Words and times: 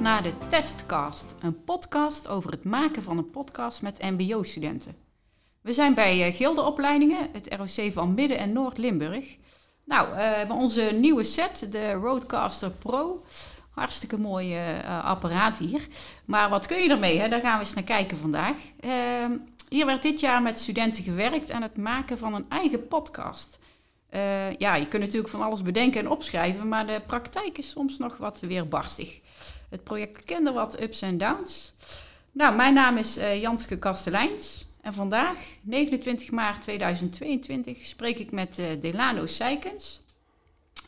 naar 0.00 0.22
de 0.22 0.32
Testcast, 0.48 1.34
een 1.40 1.64
podcast 1.64 2.28
over 2.28 2.50
het 2.50 2.64
maken 2.64 3.02
van 3.02 3.18
een 3.18 3.30
podcast 3.30 3.82
met 3.82 4.02
MBO-studenten. 4.02 4.96
We 5.60 5.72
zijn 5.72 5.94
bij 5.94 6.26
eh, 6.26 6.34
Gildeopleidingen, 6.34 7.28
het 7.32 7.48
ROC 7.54 7.92
van 7.92 8.14
Midden- 8.14 8.38
en 8.38 8.52
Noord-Limburg. 8.52 9.36
Nou, 9.84 10.14
we 10.14 10.20
hebben 10.20 10.56
onze 10.56 10.80
nieuwe 11.00 11.24
set, 11.24 11.72
de 11.72 11.92
Roadcaster 11.92 12.70
Pro. 12.70 13.24
Hartstikke 13.70 14.18
mooi 14.18 14.56
uh, 14.56 15.04
apparaat 15.04 15.58
hier. 15.58 15.88
Maar 16.24 16.48
wat 16.48 16.66
kun 16.66 16.82
je 16.82 16.90
ermee? 16.90 17.18
Hè? 17.18 17.28
Daar 17.28 17.40
gaan 17.40 17.58
we 17.58 17.64
eens 17.64 17.74
naar 17.74 17.84
kijken 17.84 18.16
vandaag. 18.16 18.56
Ehm, 18.80 19.32
hier 19.68 19.86
werd 19.86 20.02
dit 20.02 20.20
jaar 20.20 20.42
met 20.42 20.60
studenten 20.60 21.02
gewerkt 21.02 21.50
aan 21.50 21.62
het 21.62 21.76
maken 21.76 22.18
van 22.18 22.34
een 22.34 22.46
eigen 22.48 22.88
podcast. 22.88 23.58
Uh, 24.14 24.52
ja, 24.52 24.74
je 24.74 24.88
kunt 24.88 25.02
natuurlijk 25.02 25.30
van 25.30 25.42
alles 25.42 25.62
bedenken 25.62 26.00
en 26.00 26.10
opschrijven, 26.10 26.68
maar 26.68 26.86
de 26.86 27.00
praktijk 27.06 27.58
is 27.58 27.70
soms 27.70 27.98
nog 27.98 28.16
wat 28.16 28.40
weerbarstig. 28.40 29.20
Het 29.70 29.84
project 29.84 30.24
kende 30.24 30.52
wat 30.52 30.80
ups 30.80 31.02
en 31.02 31.18
downs. 31.18 31.74
Nou, 32.32 32.56
mijn 32.56 32.74
naam 32.74 32.96
is 32.96 33.18
uh, 33.18 33.40
Janske 33.40 33.78
Kasteleins 33.78 34.66
en 34.80 34.94
vandaag, 34.94 35.38
29 35.62 36.30
maart 36.30 36.62
2022, 36.62 37.84
spreek 37.86 38.18
ik 38.18 38.30
met 38.30 38.58
uh, 38.58 38.66
Delano 38.80 39.26
Seikens, 39.26 40.00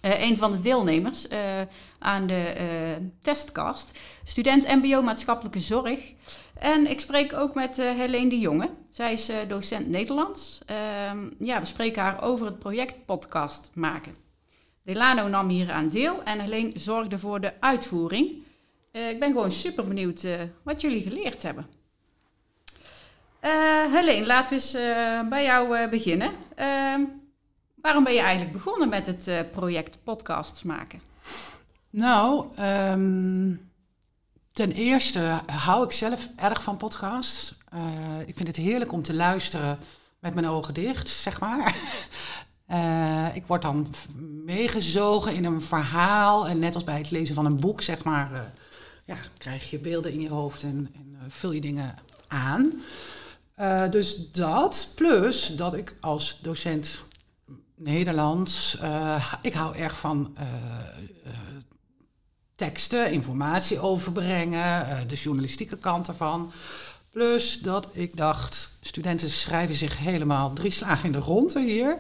een 0.01 0.37
van 0.37 0.53
de 0.53 0.61
deelnemers 0.61 1.27
aan 1.99 2.27
de 2.27 2.55
testcast, 3.23 3.99
student 4.25 4.69
MBO 4.69 5.03
Maatschappelijke 5.03 5.61
Zorg. 5.61 6.15
En 6.61 6.91
ik 6.91 7.01
spreek 7.01 7.33
ook 7.33 7.55
met 7.55 7.79
uh, 7.79 7.91
Helene 7.91 8.29
de 8.29 8.39
Jonge. 8.39 8.71
Zij 8.91 9.13
is 9.13 9.31
uh, 9.31 9.37
docent 9.49 9.89
Nederlands. 9.89 10.61
Uh, 10.71 10.77
ja, 11.39 11.61
we 11.61 11.65
spreken 11.67 12.03
haar 12.03 12.23
over 12.23 12.47
het 12.47 12.59
project 12.59 13.05
podcast 13.05 13.71
maken. 13.75 14.15
Delano 14.83 15.29
nam 15.29 15.49
hier 15.49 15.71
aan 15.71 15.89
deel 15.89 16.23
en 16.23 16.41
Helene 16.41 16.71
zorgde 16.75 17.19
voor 17.19 17.41
de 17.41 17.53
uitvoering. 17.61 18.31
ik 18.93 19.19
ben 19.19 19.33
gewoon 19.33 19.51
super 19.51 19.89
benieuwd 19.89 20.27
wat 20.63 20.81
jullie 20.81 21.03
geleerd 21.03 21.43
hebben. 21.43 21.67
Helene, 23.91 24.27
laten 24.27 24.49
we 24.49 24.55
eens 24.55 24.73
bij 25.29 25.45
jou 25.45 25.89
beginnen. 25.89 26.33
Ehm, 27.81 27.83
waarom 27.83 28.05
ben 28.05 28.13
je 28.13 28.21
eigenlijk 28.21 28.53
begonnen 28.53 28.89
met 28.89 29.07
het 29.07 29.51
project 29.51 29.99
podcasts 30.05 30.63
maken? 30.63 31.01
Nou, 31.91 32.47
um 32.61 33.71
Ten 34.53 34.73
eerste 34.73 35.41
hou 35.47 35.85
ik 35.85 35.93
zelf 35.93 36.29
erg 36.37 36.63
van 36.63 36.77
podcasts. 36.77 37.55
Uh, 37.75 38.21
ik 38.27 38.37
vind 38.37 38.49
het 38.49 38.57
heerlijk 38.57 38.93
om 38.93 39.03
te 39.03 39.15
luisteren 39.15 39.79
met 40.19 40.35
mijn 40.35 40.47
ogen 40.47 40.75
dicht, 40.75 41.09
zeg 41.09 41.41
maar. 41.41 41.77
Uh, 42.71 43.37
ik 43.39 43.47
word 43.47 43.63
dan 43.63 43.95
meegezogen 44.45 45.35
in 45.35 45.45
een 45.45 45.63
verhaal. 45.63 46.49
En 46.49 46.59
net 46.59 46.75
als 46.75 46.85
bij 46.85 46.99
het 46.99 47.11
lezen 47.11 47.35
van 47.35 47.47
een 47.47 47.61
boek, 47.61 47.83
zeg 47.83 48.05
maar, 48.05 48.53
ja, 49.05 49.17
krijg 49.39 49.71
je 49.71 49.79
beelden 49.79 50.13
in 50.13 50.21
je 50.21 50.29
hoofd 50.29 50.63
en, 50.63 50.89
en 50.95 51.17
vul 51.29 51.53
je 51.53 51.61
dingen 51.61 51.95
aan. 52.29 52.73
dus 53.91 54.31
dat, 54.31 54.93
plus 54.95 55.57
dat 55.57 55.75
ik 55.75 55.97
als 56.01 56.39
docent 56.43 57.01
Nederlands, 57.83 58.79
ik 59.43 59.53
hou 59.53 59.77
erg 59.77 59.99
van 59.99 60.37
teksten, 62.55 63.13
informatie 63.13 63.79
overbrengen, 63.79 65.09
de 65.09 65.15
journalistieke 65.15 65.79
kant 65.79 66.09
ervan. 66.09 66.53
Plus 67.11 67.59
dat 67.61 67.87
ik 67.93 68.17
dacht, 68.17 68.79
studenten 68.81 69.31
schrijven 69.31 69.75
zich 69.75 69.99
helemaal 69.99 70.53
drie 70.53 70.71
slagen 70.71 71.05
in 71.05 71.13
de 71.13 71.19
ronde 71.19 71.61
hier. 71.61 71.97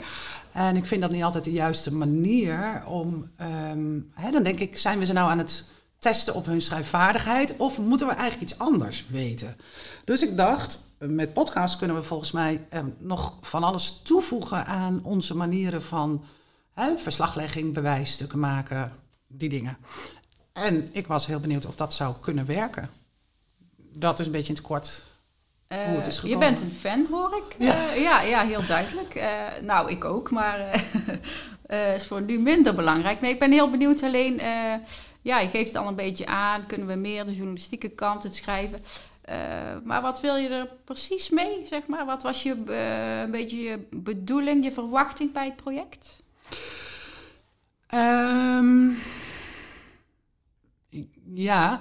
En 0.52 0.76
ik 0.76 0.86
vind 0.86 1.00
dat 1.00 1.10
niet 1.10 1.22
altijd 1.22 1.44
de 1.44 1.52
juiste 1.52 1.94
manier 1.94 2.82
om. 2.86 3.30
Um, 3.70 4.10
hè, 4.14 4.30
dan 4.30 4.42
denk 4.42 4.58
ik, 4.58 4.78
zijn 4.78 4.98
we 4.98 5.04
ze 5.04 5.12
nou 5.12 5.30
aan 5.30 5.38
het 5.38 5.64
testen 5.98 6.34
op 6.34 6.46
hun 6.46 6.60
schrijfvaardigheid? 6.60 7.56
Of 7.56 7.78
moeten 7.78 8.06
we 8.06 8.12
eigenlijk 8.12 8.50
iets 8.50 8.58
anders 8.58 9.04
weten? 9.08 9.56
Dus 10.04 10.22
ik 10.22 10.36
dacht, 10.36 10.80
met 11.08 11.32
podcast 11.32 11.78
kunnen 11.78 11.96
we 11.96 12.02
volgens 12.02 12.32
mij 12.32 12.66
eh, 12.68 12.80
nog 12.98 13.36
van 13.40 13.64
alles 13.64 14.00
toevoegen 14.02 14.66
aan 14.66 15.00
onze 15.02 15.36
manieren 15.36 15.82
van 15.82 16.24
hè, 16.72 16.96
verslaglegging, 16.96 17.74
bewijsstukken 17.74 18.38
maken, 18.38 18.92
die 19.26 19.48
dingen. 19.48 19.76
En 20.52 20.88
ik 20.92 21.06
was 21.06 21.26
heel 21.26 21.40
benieuwd 21.40 21.66
of 21.66 21.76
dat 21.76 21.94
zou 21.94 22.14
kunnen 22.20 22.46
werken. 22.46 22.90
Dat 23.76 24.20
is 24.20 24.26
een 24.26 24.32
beetje 24.32 24.48
in 24.48 24.54
het 24.54 24.64
kort 24.64 25.02
hoe 25.68 25.96
het 25.96 26.06
is 26.06 26.18
gekomen. 26.18 26.38
Je 26.38 26.52
bent 26.52 26.60
een 26.60 26.76
fan, 26.76 27.06
hoor 27.10 27.36
ik. 27.36 27.56
Ja, 27.58 27.94
uh, 27.94 28.02
ja, 28.02 28.22
ja, 28.22 28.44
heel 28.44 28.66
duidelijk. 28.66 29.14
Uh, 29.14 29.24
nou, 29.62 29.90
ik 29.90 30.04
ook, 30.04 30.30
maar 30.30 30.84
is 31.96 32.06
voor 32.06 32.22
nu 32.22 32.38
minder 32.38 32.74
belangrijk. 32.74 33.20
Nee, 33.20 33.32
ik 33.32 33.38
ben 33.38 33.52
heel 33.52 33.70
benieuwd 33.70 34.02
alleen... 34.02 34.40
ja, 35.22 35.38
je 35.38 35.48
geeft 35.48 35.72
het 35.72 35.82
al 35.82 35.88
een 35.88 35.94
beetje 35.94 36.26
aan. 36.26 36.66
Kunnen 36.66 36.86
we 36.86 36.94
meer 36.94 37.26
de 37.26 37.34
journalistieke 37.34 37.88
kant 37.88 38.22
het 38.22 38.34
schrijven? 38.34 38.80
Maar 39.84 40.02
wat 40.02 40.20
wil 40.20 40.36
je 40.36 40.48
er 40.48 40.68
precies 40.84 41.30
mee, 41.30 41.66
zeg 41.66 41.86
maar? 41.86 42.06
Wat 42.06 42.22
was 42.22 42.42
je, 42.42 42.50
een 43.24 43.30
beetje 43.30 43.58
je 43.58 43.86
bedoeling, 43.90 44.64
je 44.64 44.72
verwachting 44.72 45.32
bij 45.32 45.44
het 45.44 45.56
project? 45.56 46.22
Um, 47.94 48.98
ja, 51.34 51.80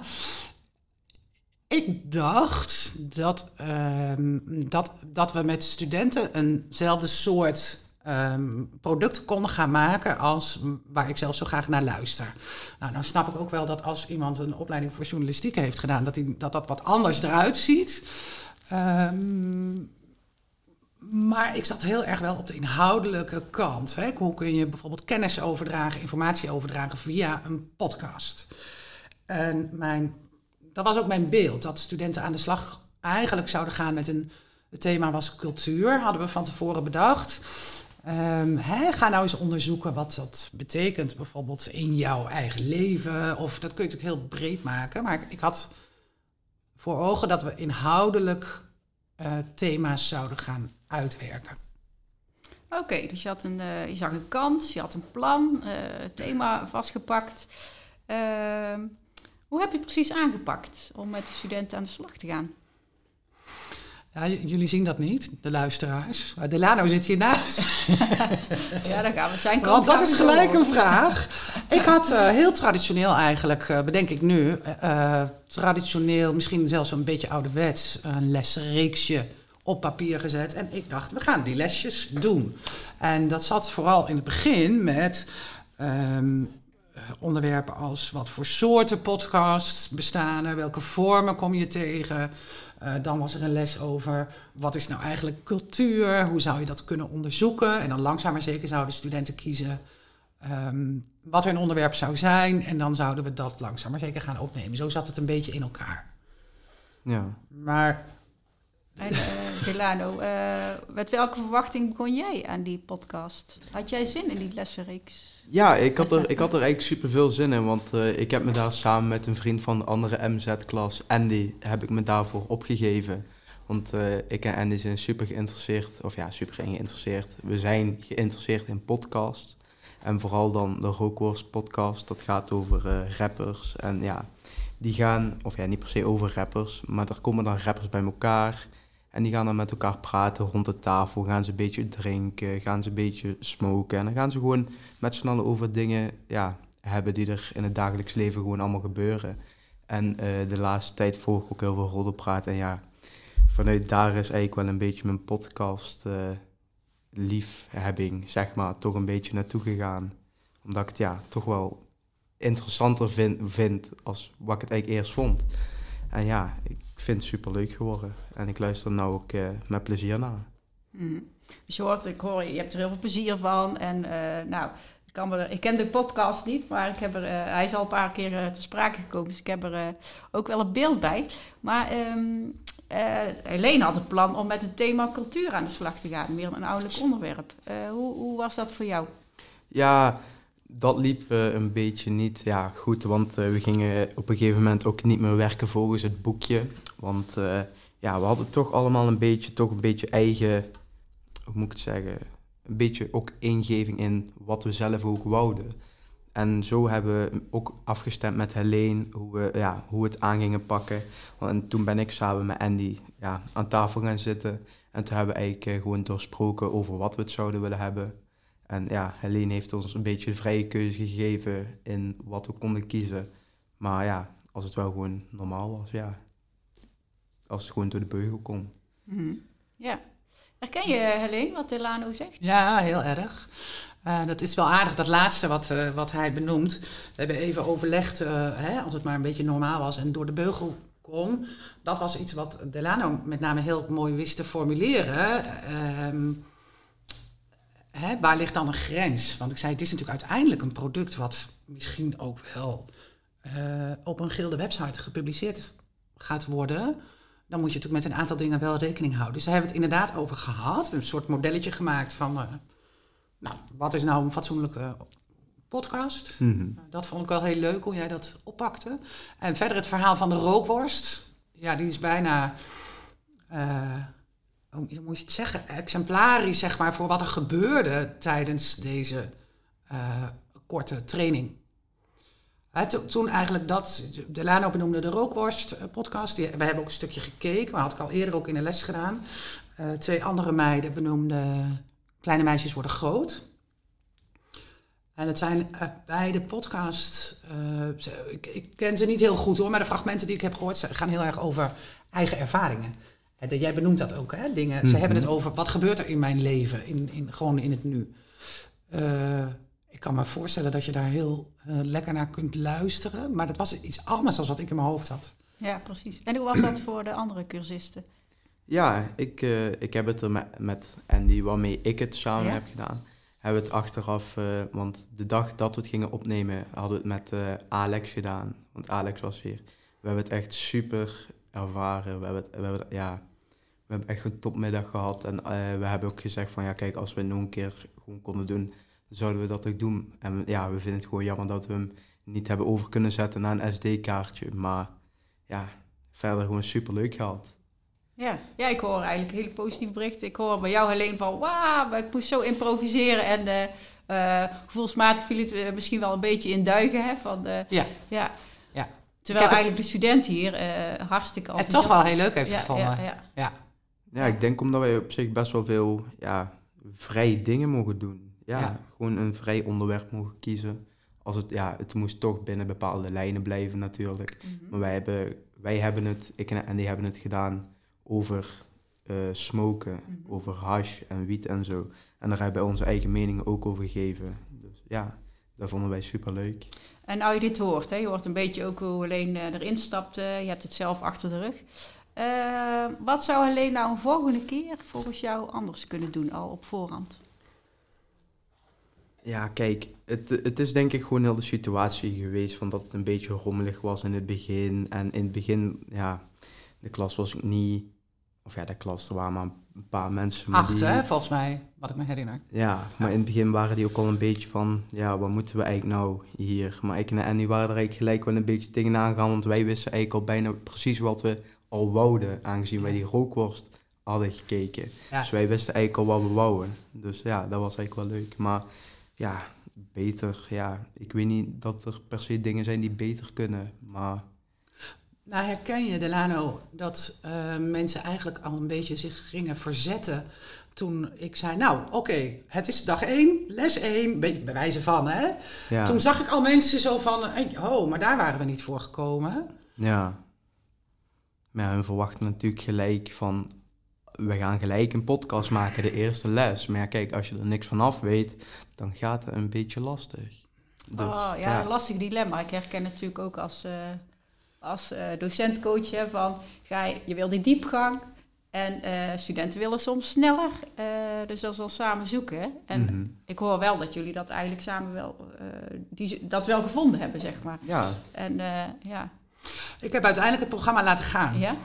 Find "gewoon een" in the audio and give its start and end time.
368.96-369.34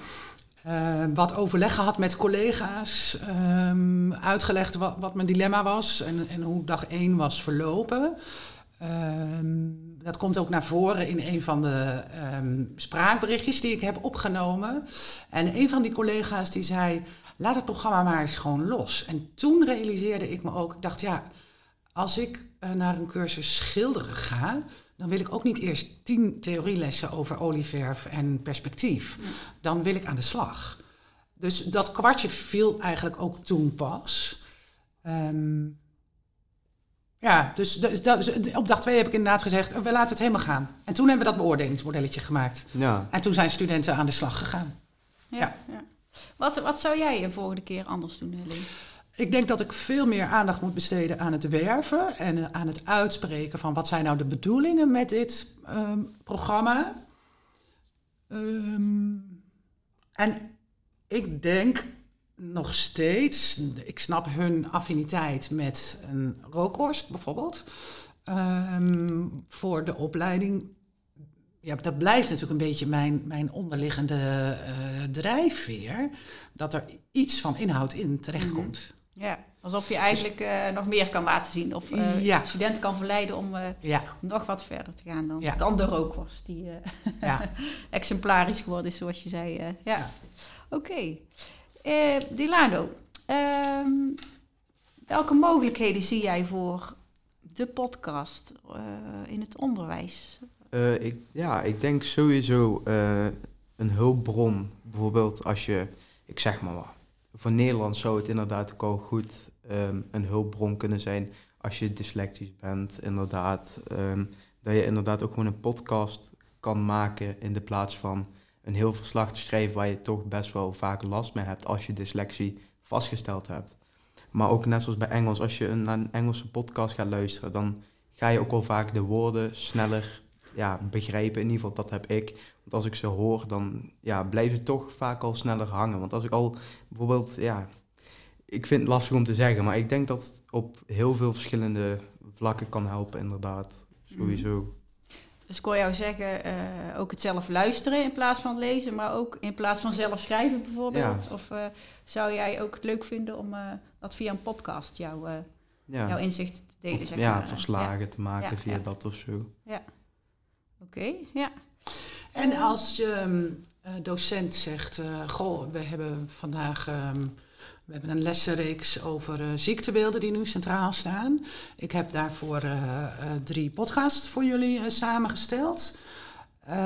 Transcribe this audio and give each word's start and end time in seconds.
wat 1.14 1.36
overleg 1.36 1.76
gehad 1.76 1.98
met 1.98 2.16
collega's, 2.16 3.18
um, 3.70 4.14
uitgelegd 4.14 4.76
wat, 4.76 4.96
wat, 5.00 5.14
mijn 5.14 5.28
dilemma 5.28 5.64
was 5.64 6.02
en, 6.02 6.28
en 6.30 6.42
hoe 6.42 6.64
dag 6.64 6.86
één 6.86 7.16
was 7.16 7.44
verlopen. 7.44 8.18
Um, 8.84 9.98
dat 10.04 10.18
komt 10.18 10.38
ook 10.38 10.50
naar 10.50 10.64
voren 10.64 11.08
in 11.08 11.20
een 11.20 11.44
van 11.44 11.62
de 11.62 12.04
um, 12.36 12.74
spraakberichtjes 12.76 13.62
die 13.62 13.72
ik 13.72 13.82
heb 13.82 13.98
opgenomen. 14.02 14.88
En 15.30 15.56
een 15.56 15.70
van 15.70 15.82
die 15.82 15.92
collega's 15.92 16.52
die 16.52 16.64
zei: 16.64 17.04
Laat 17.36 17.56
het 17.56 17.66
programma 17.66 18.04
maar 18.04 18.22
eens 18.22 18.38
gewoon 18.38 18.68
los. 18.68 19.06
En 19.06 19.30
toen 19.36 19.66
realiseerde 19.66 20.30
ik 20.30 20.44
me 20.44 20.54
ook: 20.54 20.74
ik 20.74 20.82
dacht, 20.82 21.02
ja, 21.02 21.24
als 21.96 22.18
ik 22.18 22.46
uh, 22.60 22.72
naar 22.72 22.96
een 22.98 23.08
cursus 23.08 23.56
schilderen 23.56 24.16
ga, 24.16 24.64
dan 24.98 25.10
wil 25.10 25.20
ik 25.20 25.34
ook 25.34 25.44
niet 25.44 25.58
eerst 25.58 26.06
tien 26.06 26.40
theorielessen 26.40 27.12
over 27.12 27.40
olieverf 27.40 28.06
en 28.06 28.42
perspectief. 28.42 29.18
Dan 29.62 29.84
wil 29.84 29.96
ik 29.96 30.06
aan 30.06 30.16
de 30.16 30.22
slag. 30.22 30.82
Dus 31.34 31.64
dat 31.64 31.92
kwartje 31.92 32.30
viel 32.30 32.80
eigenlijk 32.80 33.22
ook 33.22 33.46
toen 33.46 33.76
pas. 33.76 34.42
Um, 35.04 35.80
ja, 37.20 37.52
dus, 37.56 37.76
dus, 37.76 38.02
dus, 38.02 38.30
op 38.54 38.68
dag 38.68 38.82
twee 38.82 38.98
heb 38.98 39.08
ik 39.08 39.14
inderdaad 39.14 39.42
gezegd, 39.42 39.82
we 39.82 39.92
laten 39.92 40.10
het 40.10 40.20
helemaal 40.20 40.42
gaan. 40.42 40.76
En 40.84 40.94
toen 40.94 41.08
hebben 41.08 41.26
we 41.26 41.32
dat 41.32 41.42
beoordelingsmodelletje 41.42 42.20
gemaakt. 42.20 42.66
Ja. 42.72 43.08
En 43.10 43.22
toen 43.22 43.34
zijn 43.34 43.50
studenten 43.50 43.96
aan 43.96 44.06
de 44.06 44.12
slag 44.12 44.38
gegaan. 44.38 44.80
Ja, 45.28 45.56
ja. 45.68 45.84
Wat, 46.36 46.62
wat 46.62 46.80
zou 46.80 46.98
jij 46.98 47.22
de 47.22 47.32
volgende 47.32 47.62
keer 47.62 47.86
anders 47.86 48.18
doen, 48.18 48.34
Helene? 48.34 48.66
Ik 49.16 49.32
denk 49.32 49.48
dat 49.48 49.62
ik 49.62 49.74
veel 49.74 50.06
meer 50.06 50.26
aandacht 50.26 50.62
moet 50.62 50.74
besteden 50.74 51.20
aan 51.20 51.32
het 51.32 51.50
werven 51.50 52.18
en 52.18 52.38
eh, 52.38 52.46
aan 52.52 52.68
het 52.68 52.82
uitspreken 52.84 53.60
van 53.60 53.74
wat 53.74 53.88
zijn 53.88 54.04
nou 54.04 54.18
de 54.18 54.26
bedoelingen 54.26 54.92
met 54.92 55.10
dit 55.10 55.48
um, 55.70 56.16
programma. 56.24 57.06
Um, 58.28 59.44
en 60.14 60.58
ik 61.08 61.42
denk 61.42 61.84
nog 62.36 62.74
steeds, 62.74 63.62
ik 63.86 64.00
snap 64.00 64.26
hun 64.30 64.70
affiniteit 64.72 65.50
met 65.50 66.00
een 66.12 66.42
rookworst 66.50 67.10
bijvoorbeeld. 67.10 67.64
Um, 68.30 69.46
voor 69.48 69.84
de 69.84 69.96
opleiding. 69.96 70.64
Ja, 71.60 71.76
dat 71.76 71.98
blijft 71.98 72.30
natuurlijk 72.30 72.62
een 72.62 72.68
beetje 72.68 72.88
mijn, 72.88 73.22
mijn 73.26 73.52
onderliggende 73.52 74.16
uh, 74.16 75.04
drijfveer. 75.12 76.10
Dat 76.54 76.74
er 76.74 76.86
iets 77.12 77.42
van 77.42 77.58
inhoud 77.58 77.94
in 77.94 78.20
terechtkomt. 78.20 78.90
Mm 78.90 79.04
Ja, 79.18 79.40
alsof 79.62 79.90
je 79.90 79.96
eigenlijk 79.96 80.42
uh, 80.42 80.70
nog 80.70 80.88
meer 80.88 81.10
kan 81.10 81.24
laten 81.24 81.52
zien. 81.52 81.76
Of 81.76 81.92
uh, 81.92 82.26
ja. 82.26 82.44
student 82.44 82.80
kan 82.80 82.96
verleiden 82.96 83.38
om 83.38 83.56
ja. 83.80 84.04
nog 84.20 84.46
wat 84.46 84.64
verder 84.64 84.94
te 84.94 85.04
gaan 85.06 85.28
dan, 85.28 85.40
ja. 85.40 85.56
dan 85.56 85.78
de 85.78 85.86
rookworst. 85.86 86.46
Die 86.46 86.68
ja. 87.22 87.52
exemplarisch 87.90 88.62
geworden 88.62 88.92
is, 88.92 88.98
zoals 88.98 89.24
je 89.24 89.30
zei. 89.30 89.76
ja, 89.84 90.10
oké. 90.70 90.92
Okay. 90.92 91.22
Uh, 91.86 92.22
Dilado, 92.30 92.90
ehm, 93.26 93.92
welke 95.08 95.34
mogelijkheden 95.34 96.02
zie 96.02 96.22
jij 96.22 96.46
voor 96.46 96.96
de 97.40 97.66
podcast 97.66 98.52
uh, 98.70 98.76
in 99.28 99.42
het 99.42 99.58
onderwijs? 99.58 100.40
Uh, 100.70 100.94
ik, 100.94 101.20
ja, 101.32 101.62
ik 101.62 101.82
denk 101.82 102.04
sowieso 102.04 102.82
een 103.76 103.92
hulpbron. 103.92 104.72
Bijvoorbeeld 104.82 105.44
als 105.44 105.66
je, 105.66 105.88
ik 106.26 106.40
zeg 106.40 106.62
maar 106.62 106.74
wat, 106.74 106.96
voor 107.36 107.52
Nederland 107.52 107.98
zou 107.98 108.18
het 108.18 108.28
inderdaad 108.28 108.74
ook 108.74 108.84
al 108.84 108.98
goed 108.98 109.34
um, 109.72 110.08
een 110.12 110.26
hulpbron 110.26 110.78
kunnen 110.78 111.00
zijn 111.00 111.34
als 111.58 111.80
je 111.80 111.94
dyslectisch 111.94 112.56
bent, 112.56 113.04
inderdaad. 113.04 113.84
Um, 113.92 114.30
dat 114.62 114.74
je 114.74 114.86
inderdaad 114.86 115.24
ook 115.24 115.30
gewoon 115.30 115.46
een 115.46 115.60
podcast 115.60 116.32
kan 116.60 116.86
maken 116.86 117.42
in 117.42 117.54
de 117.54 117.62
plaats 117.62 117.98
van 117.98 118.28
een 118.64 118.76
heel 118.76 118.94
verslag 118.94 119.32
te 119.32 119.40
schrijven 119.40 119.76
waar 119.76 119.88
je 119.88 120.02
toch 120.02 120.26
best 120.26 120.54
wel 120.54 120.74
vaak 120.74 121.04
last 121.04 121.34
mee 121.34 121.46
hebt 121.46 121.66
als 121.66 121.86
je 121.86 121.94
dyslexie 121.94 122.60
vastgesteld 122.82 123.48
hebt. 123.48 123.76
Maar 124.32 124.50
ook 124.50 124.66
net 124.66 124.82
zoals 124.82 124.98
bij 124.98 125.08
Engels, 125.08 125.42
als 125.42 125.58
je 125.58 125.68
naar 125.68 125.98
een 125.98 126.12
Engelse 126.12 126.50
podcast 126.50 126.96
gaat 126.96 127.08
luisteren, 127.08 127.52
dan 127.52 127.82
ga 128.12 128.28
je 128.28 128.40
ook 128.40 128.52
wel 128.52 128.64
vaak 128.64 128.94
de 128.94 129.02
woorden 129.02 129.56
sneller 129.56 130.22
ja, 130.56 130.80
begrijpen. 130.90 131.42
In 131.42 131.50
ieder 131.50 131.60
geval, 131.60 131.74
dat 131.84 131.90
heb 131.90 132.06
ik. 132.06 132.30
Want 132.62 132.74
als 132.74 132.86
ik 132.86 132.96
ze 132.96 133.08
hoor, 133.08 133.48
dan 133.48 133.92
ja, 134.00 134.24
blijven 134.24 134.58
ze 134.58 134.64
toch 134.64 134.94
vaak 134.98 135.24
al 135.24 135.36
sneller 135.36 135.68
hangen. 135.68 136.00
Want 136.00 136.14
als 136.14 136.24
ik 136.24 136.32
al 136.32 136.56
bijvoorbeeld, 136.88 137.36
ja, 137.36 137.68
ik 138.46 138.66
vind 138.66 138.82
het 138.82 138.90
lastig 138.90 139.16
om 139.16 139.24
te 139.24 139.36
zeggen, 139.36 139.64
maar 139.64 139.78
ik 139.78 139.90
denk 139.90 140.08
dat 140.08 140.24
het 140.24 140.42
op 140.50 140.78
heel 140.86 141.16
veel 141.16 141.34
verschillende 141.34 141.98
vlakken 142.34 142.70
kan 142.70 142.88
helpen, 142.88 143.20
inderdaad. 143.20 143.74
Sowieso. 144.18 144.74
Dus 145.48 145.58
ik 145.58 145.66
hoor 145.66 145.78
jou 145.78 145.94
zeggen, 145.94 146.48
uh, 146.48 147.00
ook 147.00 147.12
het 147.12 147.22
zelf 147.22 147.50
luisteren 147.50 148.04
in 148.04 148.12
plaats 148.12 148.40
van 148.40 148.60
lezen, 148.60 148.96
maar 148.96 149.14
ook 149.14 149.38
in 149.40 149.54
plaats 149.54 149.82
van 149.82 149.94
zelf 149.94 150.20
schrijven 150.20 150.62
bijvoorbeeld. 150.62 151.32
Of 151.32 151.52
uh, 151.52 151.66
zou 152.04 152.34
jij 152.34 152.62
ook 152.62 152.76
het 152.76 152.84
leuk 152.84 153.04
vinden 153.04 153.38
om 153.38 153.54
uh, 153.54 153.72
dat 154.00 154.16
via 154.16 154.32
een 154.32 154.42
podcast 154.42 154.98
jou, 154.98 155.30
ja. 155.86 156.08
jouw 156.08 156.18
inzicht 156.18 156.54
te 156.54 156.76
delen? 156.80 157.02
Of, 157.02 157.08
zeg 157.08 157.18
ja, 157.18 157.36
maar. 157.36 157.48
verslagen 157.48 158.00
ja. 158.00 158.08
te 158.08 158.22
maken 158.22 158.58
via 158.58 158.80
dat 158.80 159.06
of 159.06 159.14
zo. 159.14 159.50
Ja, 159.64 159.84
oké, 160.86 161.14
ja. 161.34 161.52
En 162.32 162.54
als 162.54 162.96
je 162.96 163.22
um, 163.22 163.64
docent 164.02 164.56
zegt, 164.56 165.02
goh, 165.28 165.72
we 165.72 165.80
hebben 165.80 166.30
vandaag... 166.30 166.88
Um, 166.88 167.34
we 167.86 167.94
hebben 167.94 168.10
een 168.10 168.22
lessenreeks 168.22 169.02
over 169.02 169.42
uh, 169.42 169.48
ziektebeelden 169.56 170.20
die 170.20 170.32
nu 170.32 170.46
centraal 170.46 170.92
staan. 170.94 171.46
Ik 171.76 171.92
heb 171.92 172.12
daarvoor 172.12 172.64
uh, 172.64 173.08
drie 173.44 173.70
podcasts 173.70 174.28
voor 174.28 174.44
jullie 174.44 174.90
samengesteld. 174.90 175.98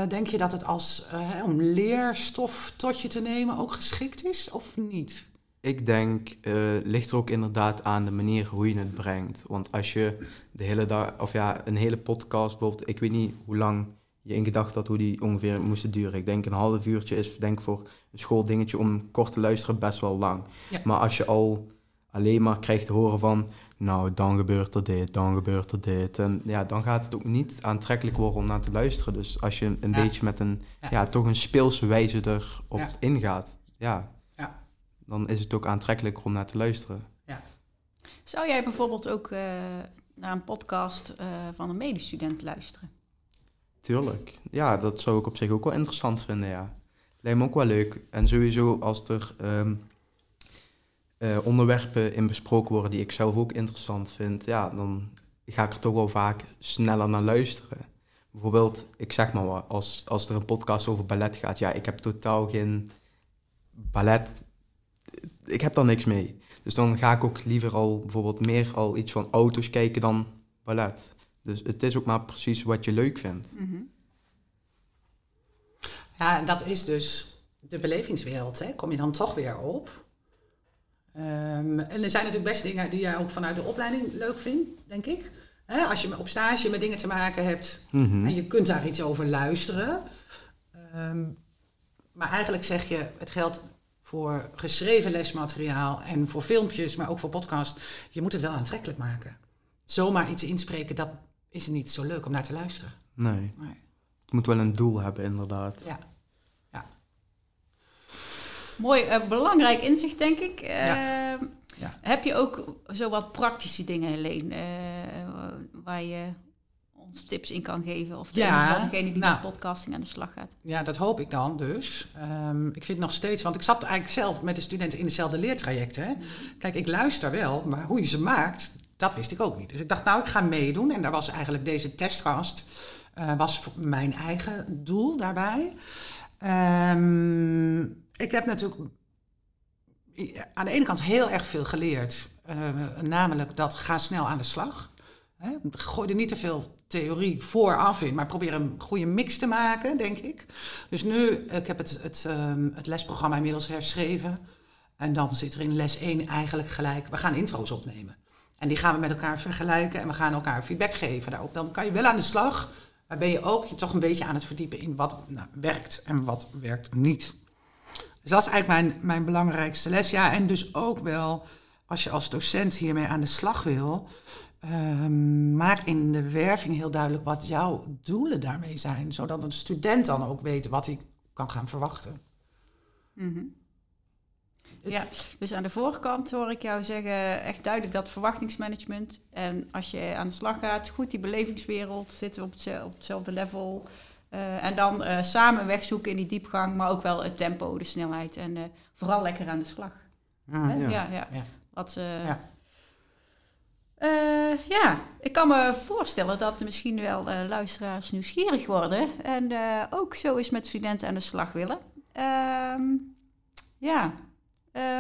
denk 0.08 0.28
je 0.28 0.38
dat 0.38 0.52
het 0.52 0.64
als 0.64 1.06
om 1.44 1.62
leerstof 1.62 2.74
tot 2.76 3.00
je 3.00 3.08
te 3.08 3.22
nemen 3.22 3.58
ook 3.58 3.72
geschikt 3.72 4.26
is 4.26 4.50
of 4.50 4.78
niet? 4.78 5.24
Ik 5.62 5.86
denk, 5.86 6.38
ligt 6.84 7.12
er 7.12 7.18
ook 7.18 7.30
inderdaad 7.30 7.84
aan 7.84 8.06
de 8.06 8.12
manier 8.12 8.48
hoe 8.48 8.70
je 8.70 8.80
het 8.80 8.94
brengt. 8.94 9.44
Want 9.48 9.72
als 9.72 9.94
je 9.94 10.18
de 10.52 10.64
hele 10.64 10.86
dag, 10.86 11.14
of 11.20 11.34
ja, 11.34 11.68
een 11.68 11.76
hele 11.76 11.98
podcast 11.98 12.60
bijvoorbeeld, 12.60 12.90
ik 12.90 13.00
weet 13.00 13.12
niet 13.12 13.34
hoe 13.46 13.58
lang 13.58 13.88
je 14.22 14.36
in 14.36 14.44
gedachten 14.44 14.74
had 14.76 14.88
hoe 14.88 14.98
die 14.98 15.22
ongeveer 15.22 15.62
moesten 15.62 15.92
duren. 15.92 16.20
Ik 16.20 16.26
denk 16.26 16.46
een 16.46 16.52
half 16.52 16.86
uurtje 16.86 17.16
is 17.16 17.38
denk 17.38 17.62
voor 17.62 17.88
een 18.12 18.20
schooldingetje 18.20 18.78
om 18.78 19.12
kort 19.12 19.32
te 19.32 19.40
luisteren 19.40 19.80
best 19.80 20.00
wel 20.00 20.18
lang. 20.18 20.44
Maar 20.84 20.98
als 20.98 21.18
je 21.18 21.26
al 21.26 21.68
alleen 22.12 22.42
maar 22.42 22.60
krijgt 22.60 22.86
te 22.86 22.94
horen 22.94 23.20
van, 23.20 23.50
nou 23.78 24.14
dan 24.14 24.38
gebeurt 24.38 24.76
er 24.76 24.84
dit, 24.84 25.14
dan 25.14 25.34
gebeurt 25.34 25.72
er 25.72 25.82
dit. 25.82 26.20
En 26.20 26.42
ja, 26.44 26.64
dan 26.64 26.84
gaat 26.84 27.04
het 27.04 27.16
ook 27.16 27.26
niet 27.26 27.58
aantrekkelijk 27.62 28.18
worden 28.18 28.40
om 28.40 28.48
naar 28.48 28.62
te 28.62 28.72
luisteren. 28.72 29.14
Dus 29.14 29.42
als 29.42 29.60
je 29.60 29.78
een 29.80 29.92
beetje 29.92 30.24
met 30.24 30.40
een, 30.40 30.62
ja. 30.92 31.08
toch 31.08 31.26
een 31.26 31.36
speelse 31.36 31.86
wijze 31.86 32.22
erop 32.24 32.98
ingaat, 33.00 33.58
ja, 33.78 34.12
dan 35.10 35.28
is 35.28 35.40
het 35.40 35.54
ook 35.54 35.66
aantrekkelijker 35.66 36.24
om 36.24 36.32
naar 36.32 36.46
te 36.46 36.58
luisteren. 36.58 37.08
Zou 38.30 38.48
jij 38.48 38.64
bijvoorbeeld 38.64 39.10
ook 39.10 39.32
uh, 39.32 39.40
naar 40.14 40.32
een 40.32 40.44
podcast 40.44 41.14
uh, 41.20 41.26
van 41.56 41.70
een 41.70 41.78
medestudent 41.78 42.42
luisteren? 42.42 42.90
Tuurlijk. 43.82 44.40
Ja, 44.52 44.78
dat 44.78 45.02
zou 45.02 45.20
ik 45.20 45.28
op 45.28 45.38
zich 45.38 45.50
ook 45.50 45.64
wel 45.64 45.74
interessant 45.74 46.22
vinden, 46.22 46.50
ja. 46.50 46.76
Lijkt 47.20 47.40
me 47.40 47.46
ook 47.46 47.54
wel 47.54 47.66
leuk. 47.66 48.00
En 48.10 48.28
sowieso 48.28 48.78
als 48.80 49.10
er 49.10 49.36
um, 49.42 49.84
uh, 51.18 51.38
onderwerpen 51.44 52.14
in 52.14 52.28
besproken 52.28 52.74
worden 52.74 52.92
die 52.92 53.02
ik 53.02 53.12
zelf 53.12 53.36
ook 53.36 53.52
interessant 53.52 54.12
vind, 54.12 54.46
ja, 54.46 54.70
dan 54.70 55.10
ga 55.46 55.64
ik 55.64 55.74
er 55.74 55.80
toch 55.80 55.94
wel 55.94 56.10
vaak 56.10 56.44
sneller 56.60 57.10
naar 57.10 57.22
luisteren. 57.22 57.78
Bijvoorbeeld, 58.32 58.86
ik 58.98 59.14
zeg 59.14 59.34
maar 59.34 59.46
wat, 59.46 59.66
als, 59.68 60.04
als 60.08 60.30
er 60.30 60.36
een 60.36 60.46
podcast 60.46 60.88
over 60.88 61.06
ballet 61.06 61.36
gaat, 61.36 61.60
ja, 61.60 61.72
ik 61.72 61.86
heb 61.86 61.98
totaal 61.98 62.50
geen 62.50 62.92
ballet, 63.72 64.44
ik 65.50 65.62
heb 65.62 65.74
daar 65.74 65.86
niks 65.86 66.06
mee. 66.06 66.40
Dus 66.64 66.74
dan 66.74 66.98
ga 66.98 67.12
ik 67.12 67.24
ook 67.24 67.44
liever 67.44 67.74
al 67.76 68.00
bijvoorbeeld 68.00 68.40
meer 68.46 68.72
al 68.74 68.98
iets 68.98 69.12
van 69.12 69.28
auto's 69.32 69.70
kijken 69.70 70.02
dan 70.02 70.28
ballet. 70.64 71.00
Dus 71.44 71.62
het 71.64 71.84
is 71.84 71.98
ook 71.98 72.06
maar 72.06 72.26
precies 72.26 72.64
wat 72.64 72.86
je 72.86 72.92
leuk 72.92 73.18
vindt. 73.18 73.48
Mm 73.60 73.90
Ja, 76.20 76.40
en 76.40 76.46
dat 76.46 76.66
is 76.66 76.86
dus 76.86 77.38
de 77.60 77.80
belevingswereld. 77.80 78.60
Hè? 78.60 78.74
Kom 78.76 78.92
je 78.92 78.98
dan 78.98 79.12
toch 79.12 79.34
weer 79.34 79.58
op. 79.58 80.06
Ehm, 81.14 81.80
en 81.80 82.04
er 82.04 82.10
zijn 82.10 82.24
natuurlijk 82.26 82.52
best 82.52 82.64
dingen 82.64 82.90
die 82.90 83.00
jij 83.00 83.18
ook 83.18 83.30
vanuit 83.30 83.56
de 83.56 83.62
opleiding 83.64 84.14
leuk 84.14 84.40
vindt, 84.40 84.70
denk 84.88 85.06
ik. 85.06 85.32
Hè, 85.66 85.84
als 85.86 86.02
je 86.02 86.18
op 86.18 86.28
stage 86.28 86.70
met 86.70 86.80
dingen 86.80 86.98
te 86.98 87.08
maken 87.08 87.46
hebt 87.46 87.82
Mhm. 87.92 88.26
en 88.26 88.36
je 88.36 88.46
kunt 88.48 88.68
daar 88.68 88.88
iets 88.88 89.02
over 89.02 89.26
luisteren. 89.26 90.04
Ehm, 90.94 91.26
maar 92.12 92.30
eigenlijk 92.30 92.64
zeg 92.64 92.90
je, 92.90 93.08
het 93.18 93.30
geldt 93.30 93.62
voor 94.10 94.50
geschreven 94.56 95.12
lesmateriaal 95.12 96.02
en 96.02 96.28
voor 96.28 96.42
filmpjes, 96.42 96.96
maar 96.96 97.10
ook 97.10 97.20
voor 97.20 97.30
podcast. 97.30 97.80
Je 98.10 98.22
moet 98.22 98.32
het 98.32 98.42
wel 98.42 98.52
aantrekkelijk 98.52 98.98
maken. 98.98 99.38
Zomaar 99.86 100.30
iets 100.30 100.44
inspreken, 100.44 100.96
dat 100.96 101.10
is 101.50 101.68
niet 101.68 101.92
zo 101.92 102.04
leuk 102.04 102.26
om 102.26 102.32
naar 102.32 102.44
te 102.44 102.54
luisteren. 102.54 102.94
Nee. 103.14 103.54
Nee. 103.58 103.84
Het 104.22 104.32
moet 104.32 104.46
wel 104.46 104.60
een 104.60 104.74
doel 104.74 105.00
hebben, 105.00 105.24
inderdaad. 105.24 105.84
Ja. 105.86 106.00
Mooi, 108.78 109.02
eh, 109.04 109.28
belangrijk 109.28 109.82
inzicht, 109.82 110.18
denk 110.18 110.40
ik. 110.40 110.60
Eh, 110.60 111.34
Ja. 111.78 112.00
Heb 112.02 112.24
je 112.24 112.36
ook 112.36 112.76
zo 112.88 113.10
wat 113.10 113.32
praktische 113.32 113.84
dingen, 113.84 114.10
Helene, 114.10 114.56
eh, 114.56 115.48
waar 115.84 116.04
je 116.04 116.34
ons 117.10 117.24
tips 117.24 117.52
in 117.52 117.62
kan 117.62 117.84
geven? 117.84 118.20
Of 118.20 118.30
ja, 118.32 118.84
degene 118.84 119.12
die 119.12 119.22
nou. 119.22 119.34
met 119.34 119.52
podcasting 119.52 119.96
aan 119.96 120.02
de 120.02 120.08
slag 120.08 120.34
gaat? 120.34 120.52
Ja, 120.62 120.84
dat 120.84 120.96
hoop 120.96 121.20
ik 121.20 121.32
dan 121.32 121.58
dus. 121.58 122.08
Ehm, 122.16 122.68
ik 122.68 122.84
vind 122.84 123.00
nog 123.00 123.12
steeds, 123.12 123.42
want 123.42 123.56
ik 123.56 123.62
zat 123.62 123.84
eigenlijk 123.84 124.14
zelf 124.14 124.42
met 124.42 124.56
de 124.56 124.62
studenten 124.62 125.00
in 125.00 125.06
hetzelfde 125.06 125.38
leertraject. 125.38 125.96
Hè. 125.96 126.14
Kijk, 126.60 126.76
ik 126.76 126.88
luister 126.88 127.32
wel, 127.32 127.64
maar 127.68 127.86
hoe 127.86 128.00
je 128.00 128.06
ze 128.06 128.22
maakt, 128.22 128.72
dat 128.98 129.16
wist 129.16 129.32
ik 129.32 129.40
ook 129.40 129.58
niet. 129.58 129.70
Dus 129.70 129.80
ik 129.80 129.90
dacht, 129.90 130.04
nou, 130.04 130.20
ik 130.20 130.26
ga 130.26 130.42
meedoen. 130.42 130.92
En 130.92 131.02
daar 131.02 131.12
was 131.12 131.30
eigenlijk 131.30 131.66
deze 131.66 131.96
testgast, 131.96 132.66
eh, 133.14 133.38
was 133.38 133.62
mijn 133.76 134.14
eigen 134.14 134.84
doel 134.84 135.18
daarbij. 135.18 135.74
Ehm, 136.38 137.82
ik 138.16 138.32
heb 138.32 138.46
natuurlijk 138.46 138.82
aan 140.54 140.66
de 140.66 140.72
ene 140.72 140.86
kant 140.86 141.02
heel 141.02 141.30
erg 141.30 141.46
veel 141.46 141.66
geleerd. 141.66 142.30
eh, 142.46 143.02
namelijk 143.02 143.56
dat 143.56 143.76
ga 143.76 143.98
snel 143.98 144.28
aan 144.28 144.38
de 144.38 144.44
slag. 144.44 144.92
Gooi 145.72 146.10
er 146.10 146.16
niet 146.16 146.28
te 146.28 146.36
veel 146.36 146.78
theorie 146.88 147.44
vooraf 147.44 148.02
in, 148.02 148.16
maar 148.16 148.26
probeer 148.26 148.54
een 148.54 148.76
goede 148.78 149.06
mix 149.06 149.38
te 149.38 149.48
maken, 149.48 149.98
denk 149.98 150.18
ik. 150.18 150.46
Dus 150.90 151.04
nu, 151.04 151.28
ik 151.30 151.68
heb 151.68 151.78
het, 151.78 152.00
het, 152.02 152.24
ehm, 152.28 152.70
het 152.74 152.88
lesprogramma 152.88 153.36
inmiddels 153.36 153.68
herschreven. 153.68 154.40
En 154.98 155.14
dan 155.14 155.34
zit 155.34 155.54
er 155.54 155.62
in 155.62 155.76
les 155.76 155.98
1 155.98 156.28
eigenlijk 156.28 156.70
gelijk, 156.70 157.08
we 157.08 157.18
gaan 157.18 157.36
intro's 157.36 157.72
opnemen. 157.72 158.16
En 158.58 158.68
die 158.68 158.78
gaan 158.78 158.94
we 158.94 159.00
met 159.00 159.10
elkaar 159.10 159.40
vergelijken 159.40 160.00
en 160.00 160.08
we 160.08 160.14
gaan 160.14 160.34
elkaar 160.34 160.64
feedback 160.64 160.94
geven 160.94 161.32
daarop. 161.32 161.54
Dan 161.54 161.72
kan 161.72 161.86
je 161.86 161.92
wel 161.92 162.06
aan 162.06 162.16
de 162.16 162.22
slag, 162.22 162.72
maar 163.08 163.18
ben 163.18 163.30
je 163.30 163.42
ook 163.42 163.66
je 163.66 163.76
toch 163.76 163.94
een 163.94 164.00
beetje 164.00 164.26
aan 164.26 164.36
het 164.36 164.46
verdiepen 164.46 164.80
in 164.80 164.96
wat 164.96 165.30
nou, 165.30 165.48
werkt 165.54 166.02
en 166.06 166.24
wat 166.24 166.48
werkt 166.62 166.94
niet. 166.94 167.34
Dus 168.22 168.32
dat 168.32 168.46
is 168.46 168.52
eigenlijk 168.52 168.68
mijn, 168.68 169.00
mijn 169.02 169.26
belangrijkste 169.26 169.90
les. 169.90 170.10
Ja, 170.10 170.32
en 170.32 170.48
dus 170.48 170.76
ook 170.76 171.00
wel, 171.00 171.44
als 171.86 172.04
je 172.04 172.10
als 172.10 172.30
docent 172.30 172.76
hiermee 172.76 173.06
aan 173.06 173.20
de 173.20 173.26
slag 173.26 173.64
wil, 173.64 174.08
ehm, 174.60 175.56
maak 175.56 175.80
in 175.80 176.12
de 176.12 176.30
werving 176.30 176.76
heel 176.76 176.92
duidelijk 176.92 177.24
wat 177.24 177.48
jouw 177.48 177.84
doelen 178.04 178.42
daarmee 178.42 178.78
zijn. 178.78 179.12
Zodat 179.12 179.44
een 179.44 179.52
student 179.52 180.06
dan 180.06 180.24
ook 180.24 180.42
weet 180.42 180.68
wat 180.68 180.86
hij 180.86 181.00
kan 181.34 181.50
gaan 181.50 181.68
verwachten. 181.68 182.22
Mhm. 183.14 183.44
Ja, 184.84 185.08
dus 185.40 185.54
aan 185.54 185.64
de 185.64 185.70
voorkant 185.70 186.32
hoor 186.32 186.52
ik 186.52 186.62
jou 186.62 186.84
zeggen, 186.84 187.42
echt 187.42 187.64
duidelijk 187.64 187.94
dat 187.94 188.10
verwachtingsmanagement. 188.10 189.20
En 189.32 189.68
als 189.72 189.92
je 189.92 190.14
aan 190.16 190.28
de 190.28 190.34
slag 190.34 190.60
gaat, 190.60 190.90
goed 190.90 191.12
die 191.12 191.20
belevingswereld, 191.20 192.12
zitten 192.12 192.42
we 192.42 192.48
op, 192.48 192.54
hetzelfde, 192.54 192.86
op 192.86 192.94
hetzelfde 192.94 193.32
level. 193.32 193.88
Eh, 194.30 194.64
en 194.64 194.76
dan 194.76 195.04
eh, 195.04 195.24
samen 195.24 195.66
wegzoeken 195.66 196.12
in 196.12 196.18
die 196.18 196.26
diepgang, 196.26 196.76
maar 196.76 196.90
ook 196.90 197.02
wel 197.02 197.24
het 197.24 197.38
tempo, 197.38 197.78
de 197.78 197.84
snelheid. 197.84 198.38
En 198.38 198.58
eh, 198.58 198.64
vooral 198.94 199.22
lekker 199.22 199.48
aan 199.48 199.60
de 199.60 199.66
slag. 199.66 199.92
Hè? 200.52 200.74
Ja. 200.74 200.90
Ja, 200.90 201.08
ja. 201.12 201.28
Ja. 201.32 201.46
Wat, 201.74 201.94
Ja. 202.26 202.40
Eh, 204.00 204.68
ja, 204.68 205.00
ik 205.20 205.32
kan 205.32 205.48
me 205.48 205.74
voorstellen 205.86 206.40
dat 206.40 206.60
er 206.60 206.66
misschien 206.66 207.02
wel 207.02 207.30
eh, 207.30 207.48
luisteraars 207.48 208.12
nieuwsgierig 208.12 208.66
worden 208.66 209.08
en 209.24 209.52
eh, 209.52 209.84
ook 209.90 210.16
zo 210.16 210.38
eens 210.38 210.50
met 210.50 210.68
studenten 210.68 211.08
aan 211.08 211.14
de 211.14 211.20
slag 211.20 211.52
willen. 211.52 211.78
Ehm, 212.12 212.82
ja, 213.78 214.14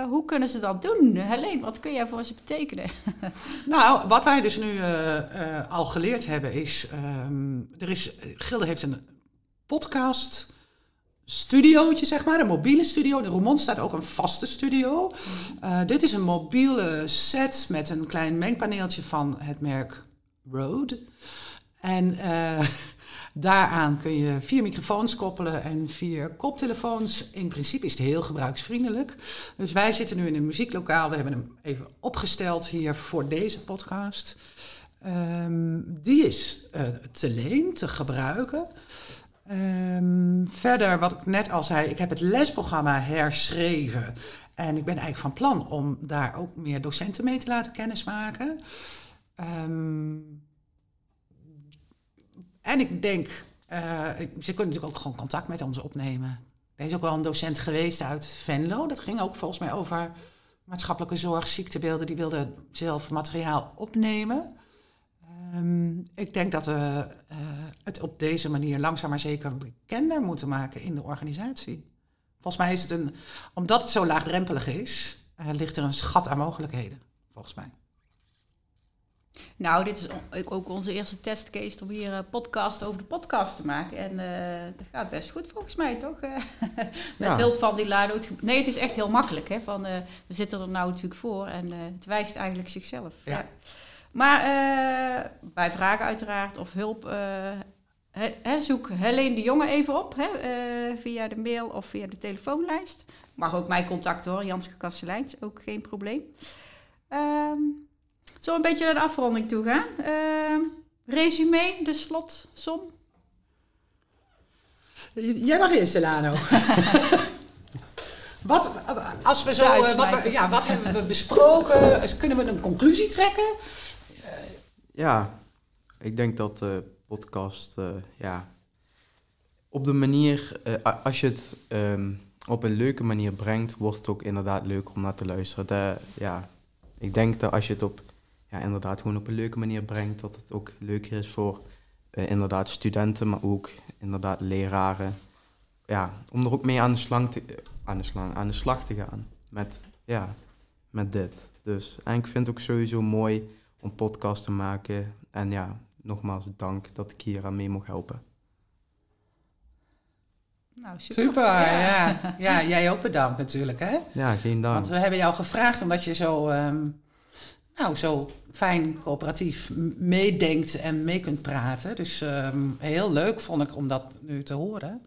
hoe 0.09 0.25
kunnen 0.25 0.49
ze 0.49 0.59
dat 0.59 0.81
doen? 0.81 1.15
Helene, 1.15 1.61
wat 1.61 1.79
kun 1.79 1.93
jij 1.93 2.07
voor 2.07 2.23
ze 2.23 2.33
betekenen? 2.33 2.85
Nou, 3.65 4.07
wat 4.07 4.23
wij 4.23 4.41
dus 4.41 4.57
nu 4.57 4.79
al 5.69 5.85
geleerd 5.85 6.25
hebben 6.25 6.53
is, 6.53 6.87
ehm, 6.91 7.59
er 7.77 7.89
is, 7.89 8.17
Gilde 8.35 8.65
heeft 8.65 8.81
een 8.81 9.07
podcast 9.65 10.53
studiootje, 11.31 12.05
zeg 12.05 12.25
maar, 12.25 12.39
een 12.39 12.47
mobiele 12.47 12.83
studio. 12.83 13.19
In 13.19 13.25
Roermond 13.25 13.61
staat 13.61 13.79
ook 13.79 13.93
een 13.93 14.03
vaste 14.03 14.45
studio. 14.45 15.11
Eh, 15.61 15.85
dit 15.85 16.03
is 16.03 16.11
een 16.11 16.21
mobiele 16.21 17.03
set 17.05 17.65
met 17.69 17.89
een 17.89 18.07
klein 18.07 18.37
mengpaneeltje 18.37 19.01
van 19.01 19.35
het 19.39 19.59
merk 19.61 20.05
Rode. 20.51 20.99
En 21.81 22.17
eh, 22.19 22.67
daaraan 23.33 23.97
kun 23.97 24.17
je 24.17 24.37
vier 24.41 24.61
microfoons 24.61 25.15
koppelen 25.15 25.63
en 25.63 25.89
vier 25.89 26.29
koptelefoons. 26.29 27.29
In 27.31 27.47
principe 27.47 27.85
is 27.85 27.91
het 27.91 28.01
heel 28.01 28.21
gebruiksvriendelijk. 28.21 29.15
Dus 29.55 29.71
wij 29.71 29.91
zitten 29.91 30.17
nu 30.17 30.27
in 30.27 30.35
een 30.35 30.45
muzieklokaal. 30.45 31.09
We 31.09 31.15
hebben 31.15 31.33
hem 31.33 31.57
even 31.61 31.87
opgesteld 31.99 32.67
hier 32.67 32.95
voor 32.95 33.27
deze 33.27 33.59
podcast. 33.59 34.35
Ehm, 35.01 35.79
die 35.85 36.25
is 36.25 36.59
eh, 36.71 36.81
te 37.11 37.29
leen, 37.29 37.73
te 37.73 37.87
gebruiken. 37.87 38.67
Ehm, 39.49 40.45
verder, 40.45 40.99
wat 40.99 41.11
ik 41.11 41.25
net 41.25 41.51
al 41.51 41.63
zei, 41.63 41.89
ik 41.89 41.97
heb 41.97 42.09
het 42.09 42.19
lesprogramma 42.21 42.99
herschreven. 43.01 44.13
En 44.53 44.77
ik 44.77 44.85
ben 44.85 44.97
eigenlijk 44.97 45.17
van 45.17 45.33
plan 45.33 45.67
om 45.67 45.97
daar 46.01 46.35
ook 46.35 46.55
meer 46.55 46.81
docenten 46.81 47.23
mee 47.23 47.37
te 47.37 47.47
laten 47.47 47.71
kennismaken. 47.71 48.59
Ehm, 49.35 50.17
en 52.61 52.79
ik 52.79 53.01
denk, 53.01 53.45
eh, 53.65 54.09
ze 54.19 54.53
kunnen 54.53 54.67
natuurlijk 54.67 54.85
ook 54.85 54.95
gewoon 54.95 55.17
contact 55.17 55.47
met 55.47 55.61
ons 55.61 55.77
opnemen. 55.77 56.39
Er 56.75 56.85
is 56.85 56.93
ook 56.93 57.01
wel 57.01 57.13
een 57.13 57.21
docent 57.21 57.59
geweest 57.59 58.01
uit 58.01 58.25
Venlo. 58.25 58.87
Dat 58.87 58.99
ging 58.99 59.21
ook 59.21 59.35
volgens 59.35 59.59
mij 59.59 59.73
over 59.73 60.11
maatschappelijke 60.63 61.17
zorg, 61.17 61.47
ziektebeelden. 61.47 62.07
Die 62.07 62.15
wilde 62.15 62.53
zelf 62.71 63.09
materiaal 63.09 63.73
opnemen. 63.75 64.57
Ehm, 65.53 65.99
ik 66.15 66.33
denk 66.33 66.51
dat 66.51 66.65
we 66.65 67.07
eh, 67.27 67.37
het 67.83 68.01
op 68.01 68.19
deze 68.19 68.49
manier 68.49 68.79
langzaam 68.79 69.09
maar 69.09 69.19
zeker 69.19 69.57
bekender 69.57 70.21
moeten 70.21 70.47
maken 70.47 70.81
in 70.81 70.95
de 70.95 71.03
organisatie. 71.03 71.87
Volgens 72.41 72.63
mij 72.63 72.73
is 72.73 72.81
het 72.81 72.91
een, 72.91 73.15
omdat 73.53 73.81
het 73.81 73.91
zo 73.91 74.05
laagdrempelig 74.05 74.67
is, 74.67 75.17
eh, 75.35 75.49
ligt 75.51 75.77
er 75.77 75.83
een 75.83 75.93
schat 75.93 76.27
aan 76.27 76.37
mogelijkheden, 76.37 77.01
volgens 77.33 77.53
mij. 77.53 77.71
Nou, 79.55 79.83
dit 79.83 79.97
is 79.97 80.07
ook 80.45 80.69
onze 80.69 80.93
eerste 80.93 81.21
testcase 81.21 81.81
om 81.83 81.89
hier 81.89 82.13
een 82.13 82.29
podcast 82.29 82.83
over 82.83 82.97
de 82.97 83.03
podcast 83.03 83.55
te 83.55 83.65
maken. 83.65 83.97
En 83.97 84.19
eh, 84.19 84.63
dat 84.77 84.85
gaat 84.91 85.09
best 85.09 85.29
goed 85.31 85.47
volgens 85.53 85.75
mij, 85.75 85.95
toch? 85.95 86.19
Eh, 86.19 86.35
Met 87.17 87.27
Ja. 87.29 87.37
hulp 87.37 87.55
van 87.59 87.75
die 87.75 87.87
Lado. 87.87 88.19
Nee, 88.41 88.57
het 88.57 88.67
is 88.67 88.75
echt 88.77 88.95
heel 88.95 89.09
makkelijk. 89.09 89.49
Hè? 89.49 89.59
Van, 89.61 89.85
eh, 89.85 89.97
we 90.27 90.33
zitten 90.33 90.59
er 90.61 90.69
nou 90.69 90.87
natuurlijk 90.89 91.15
voor 91.15 91.47
en 91.47 91.71
eh, 91.71 91.77
het 91.95 92.05
wijst 92.05 92.35
eigenlijk 92.35 92.69
zichzelf. 92.69 93.13
Ja. 93.25 93.45
Maar 94.11 94.41
eh, 94.41 95.29
bij 95.41 95.71
vragen 95.71 96.05
uiteraard 96.05 96.57
of 96.57 96.73
hulp, 96.73 97.05
eh, 97.05 97.13
hè, 98.11 98.35
hè, 98.43 98.59
zoek 98.59 98.89
Helene 98.89 99.35
de 99.35 99.41
Jonge 99.41 99.67
even 99.67 99.99
op. 99.99 100.15
Hè? 100.15 100.27
eh, 100.27 100.97
via 100.97 101.27
de 101.27 101.37
mail 101.37 101.67
of 101.67 101.85
via 101.85 102.07
de 102.07 102.17
telefoonlijst. 102.17 103.05
Mag 103.33 103.55
ook 103.55 103.67
mijn 103.67 103.85
contact 103.85 104.25
hoor, 104.25 104.45
Janske 104.45 104.77
Kasteleins, 104.77 105.41
ook 105.41 105.61
geen 105.63 105.81
probleem. 105.81 106.21
Ehm 107.07 107.57
Zullen 108.39 108.61
we 108.61 108.67
een 108.67 108.73
beetje 108.73 108.85
naar 108.85 109.03
de 109.03 109.09
afronding 109.09 109.49
toe 109.49 109.63
gaan? 109.63 109.85
Ehm 110.05 110.61
resume, 111.05 111.75
de 111.83 111.93
slotsom. 111.93 112.81
Jij 115.35 115.57
mag 115.57 115.71
eerst, 115.71 115.93
Delano. 115.93 116.31
wat, 118.41 118.71
als 119.23 119.43
we 119.43 119.53
zo, 119.53 119.95
wat, 119.95 120.23
we, 120.23 120.31
ja, 120.31 120.49
wat 120.49 120.67
hebben 120.67 120.93
we 120.93 121.01
besproken? 121.01 122.01
Kunnen 122.17 122.37
we 122.37 122.43
een 122.43 122.59
conclusie 122.59 123.07
trekken? 123.07 123.55
Ja, 124.99 125.39
ik 125.99 126.15
denk 126.15 126.37
dat 126.37 126.57
de 126.57 126.83
podcast, 127.07 127.77
eh, 127.77 127.89
ja, 128.17 128.51
op 129.69 129.83
de 129.83 129.93
manier, 129.93 130.61
eh, 130.63 131.03
als 131.03 131.19
je 131.19 131.27
het 131.27 131.53
ehm, 131.67 132.13
op 132.47 132.63
een 132.63 132.71
leuke 132.71 133.03
manier 133.03 133.31
brengt, 133.31 133.77
wordt 133.77 133.97
het 133.97 134.07
ook 134.07 134.23
inderdaad 134.23 134.65
leuk 134.65 134.95
om 134.95 135.01
naar 135.01 135.13
te 135.13 135.25
luisteren. 135.25 135.67
De, 135.67 135.95
ja, 136.13 136.49
ik 136.97 137.13
denk 137.13 137.39
dat 137.39 137.51
als 137.51 137.67
je 137.67 137.73
het 137.73 137.83
op, 137.83 138.01
ja, 138.49 138.59
inderdaad 138.59 139.01
gewoon 139.01 139.17
op 139.17 139.27
een 139.27 139.33
leuke 139.33 139.59
manier 139.59 139.83
brengt, 139.83 140.19
dat 140.19 140.35
het 140.35 140.51
ook 140.51 140.71
leuker 140.77 141.17
is 141.17 141.29
voor 141.29 141.61
eh, 142.09 142.29
inderdaad 142.29 142.69
studenten, 142.69 143.29
maar 143.29 143.43
ook 143.43 143.69
inderdaad 143.97 144.41
leraren. 144.41 145.15
Ja, 145.85 146.13
om 146.31 146.45
er 146.45 146.51
ook 146.51 146.65
mee 146.65 146.81
aan 146.81 146.91
de, 146.91 146.97
slang 146.97 147.29
aan 147.83 147.97
de, 147.97 148.03
slang, 148.03 148.35
aan 148.35 148.47
de 148.47 148.53
slag 148.53 148.85
te 148.85 148.93
gaan 148.93 149.27
met, 149.49 149.79
ja, 150.05 150.35
met 150.89 151.11
dit. 151.11 151.33
Dus, 151.63 151.97
en 152.03 152.15
ik 152.15 152.27
vind 152.27 152.47
het 152.47 152.55
ook 152.55 152.61
sowieso 152.61 153.01
mooi 153.01 153.57
om 153.79 153.95
podcast 153.95 154.43
te 154.43 154.51
maken. 154.51 155.13
En 155.31 155.51
ja, 155.51 155.79
nogmaals 156.01 156.43
dank 156.57 156.95
dat 156.95 157.11
ik 157.11 157.21
hier 157.21 157.45
aan 157.45 157.55
mee 157.55 157.69
mocht 157.69 157.87
helpen. 157.87 158.21
Nou, 160.73 160.99
super. 160.99 161.23
Super, 161.23 161.43
ja. 161.43 162.19
ja. 162.39 162.63
jij 162.63 162.91
ook 162.91 163.01
bedankt 163.01 163.37
natuurlijk, 163.37 163.79
hè? 163.79 163.97
Ja, 164.13 164.35
geen 164.35 164.61
dank. 164.61 164.73
Want 164.73 164.87
we 164.87 164.97
hebben 164.97 165.19
jou 165.19 165.33
gevraagd 165.33 165.81
omdat 165.81 166.03
je 166.03 166.13
zo, 166.13 166.47
ehm, 166.47 166.87
nou, 167.75 167.95
zo 167.95 168.31
fijn 168.51 168.99
coöperatief 168.99 169.71
meedenkt 169.97 170.75
en 170.75 171.03
mee 171.03 171.19
kunt 171.19 171.41
praten. 171.41 171.95
Dus 171.95 172.21
ehm, 172.21 172.67
heel 172.77 173.11
leuk 173.11 173.39
vond 173.39 173.61
ik 173.61 173.75
om 173.75 173.87
dat 173.87 174.17
nu 174.21 174.43
te 174.43 174.53
horen. 174.53 175.01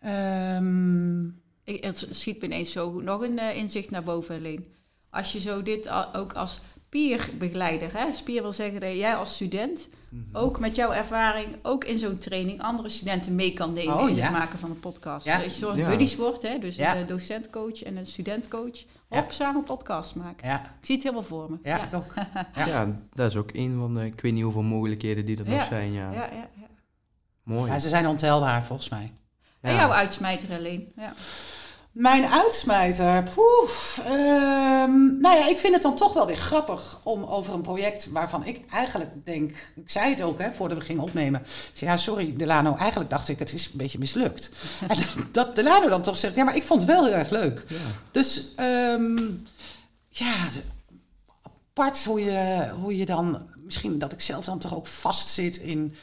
Ehm, 0.00 1.26
Ik, 1.64 1.84
het 1.84 2.06
schiet 2.10 2.40
me 2.40 2.46
ineens 2.46 2.72
zo 2.72 3.00
nog 3.00 3.20
een 3.20 3.38
eh, 3.38 3.56
inzicht 3.56 3.90
naar 3.90 4.04
boven, 4.04 4.36
alleen. 4.36 4.66
Als 5.10 5.32
je 5.32 5.40
zo 5.40 5.62
dit 5.62 5.88
ook 6.12 6.32
als 6.32 6.60
peerbegeleider, 6.98 7.90
hè, 7.98 8.06
peer 8.24 8.42
wil 8.42 8.52
zeggen 8.52 8.80
dat 8.80 8.92
jij 8.96 9.14
als 9.16 9.34
student 9.34 9.88
Mhm. 10.08 10.36
ook 10.36 10.58
met 10.60 10.76
jouw 10.76 10.92
ervaring, 10.92 11.48
ook 11.62 11.84
in 11.84 11.98
zo'n 11.98 12.18
training, 12.18 12.62
andere 12.62 12.88
studenten 12.88 13.34
mee 13.34 13.52
kan 13.52 13.72
nemen 13.72 13.94
Oh, 13.94 14.08
in 14.08 14.14
ja. 14.16 14.22
het 14.22 14.32
maken 14.32 14.58
van 14.58 14.70
een 14.70 14.80
podcast. 14.80 15.24
Ja. 15.26 15.36
Dat 15.36 15.44
je 15.44 15.50
soort 15.50 15.76
Ja. 15.76 15.86
buddies 15.88 16.16
wordt, 16.16 16.42
hè, 16.42 16.58
dus 16.58 16.76
Ja. 16.76 16.96
een 16.96 17.06
docentcoach 17.06 17.82
en 17.82 17.96
een 17.96 18.06
studentcoach. 18.06 18.84
Ja. 19.10 19.18
Op 19.18 19.32
samen 19.32 19.56
een 19.56 19.64
podcast 19.64 20.14
maken. 20.14 20.48
ja, 20.48 20.60
Ik 20.80 20.86
zie 20.86 20.94
het 20.94 21.04
helemaal 21.04 21.24
voor 21.26 21.50
me. 21.50 21.56
ja, 21.62 21.88
ook. 21.94 22.14
Ja. 22.54 22.66
Ja. 22.66 23.00
dat 23.14 23.30
is 23.30 23.36
ook 23.36 23.50
een 23.52 23.78
van 23.78 23.94
de, 23.94 24.04
ik 24.04 24.20
weet 24.20 24.32
niet 24.32 24.42
hoeveel 24.42 24.62
mogelijkheden 24.62 25.26
die 25.26 25.38
er 25.38 25.50
Ja. 25.50 25.56
nog 25.56 25.64
zijn. 25.66 25.92
Ja. 25.92 26.12
Ja, 26.12 26.28
ja, 26.32 26.48
ja. 26.60 26.66
Mooi. 27.42 27.70
Ja, 27.70 27.78
ze 27.78 27.88
zijn 27.88 28.06
ontelbaar 28.06 28.64
volgens 28.64 28.88
mij. 28.88 29.12
En 29.60 29.72
Ja. 29.72 29.78
jouw 29.78 29.90
uitsmijter 29.90 30.56
alleen. 30.56 30.92
Ja. 30.96 31.12
Mijn 31.94 32.26
uitsmijter. 32.26 33.24
Ehm, 34.04 35.20
nou 35.20 35.36
ja, 35.38 35.48
ik 35.48 35.58
vind 35.58 35.74
het 35.74 35.82
dan 35.82 35.96
toch 35.96 36.12
wel 36.12 36.26
weer 36.26 36.36
grappig 36.36 37.00
om 37.02 37.24
over 37.24 37.54
een 37.54 37.62
project 37.62 38.10
waarvan 38.10 38.44
ik 38.44 38.60
eigenlijk 38.70 39.10
denk. 39.24 39.72
Ik 39.74 39.90
zei 39.90 40.10
het 40.10 40.22
ook 40.22 40.38
hè, 40.38 40.52
voordat 40.52 40.78
we 40.78 40.84
gingen 40.84 41.02
opnemen. 41.02 41.42
Zei, 41.72 41.90
ja, 41.90 41.96
sorry, 41.96 42.34
Delano. 42.36 42.76
Eigenlijk 42.76 43.10
dacht 43.10 43.28
ik, 43.28 43.38
het 43.38 43.52
is 43.52 43.66
een 43.66 43.78
beetje 43.78 43.98
mislukt. 43.98 44.50
en 44.88 44.98
dat 45.32 45.56
Delano 45.56 45.88
dan 45.88 46.02
toch 46.02 46.16
zegt, 46.16 46.36
ja, 46.36 46.44
maar 46.44 46.56
ik 46.56 46.62
vond 46.62 46.82
het 46.82 46.90
wel 46.90 47.04
heel 47.04 47.14
erg 47.14 47.30
leuk. 47.30 47.64
Ja. 47.68 47.76
Dus 48.10 48.54
ehm, 48.56 49.16
ja, 50.08 50.34
apart 51.42 52.04
hoe 52.04 52.20
je, 52.20 52.70
hoe 52.80 52.96
je 52.96 53.06
dan. 53.06 53.52
Misschien 53.64 53.98
dat 53.98 54.12
ik 54.12 54.20
zelf 54.20 54.44
dan 54.44 54.58
toch 54.58 54.74
ook 54.74 54.86
vastzit 54.86 55.56
in. 55.56 55.94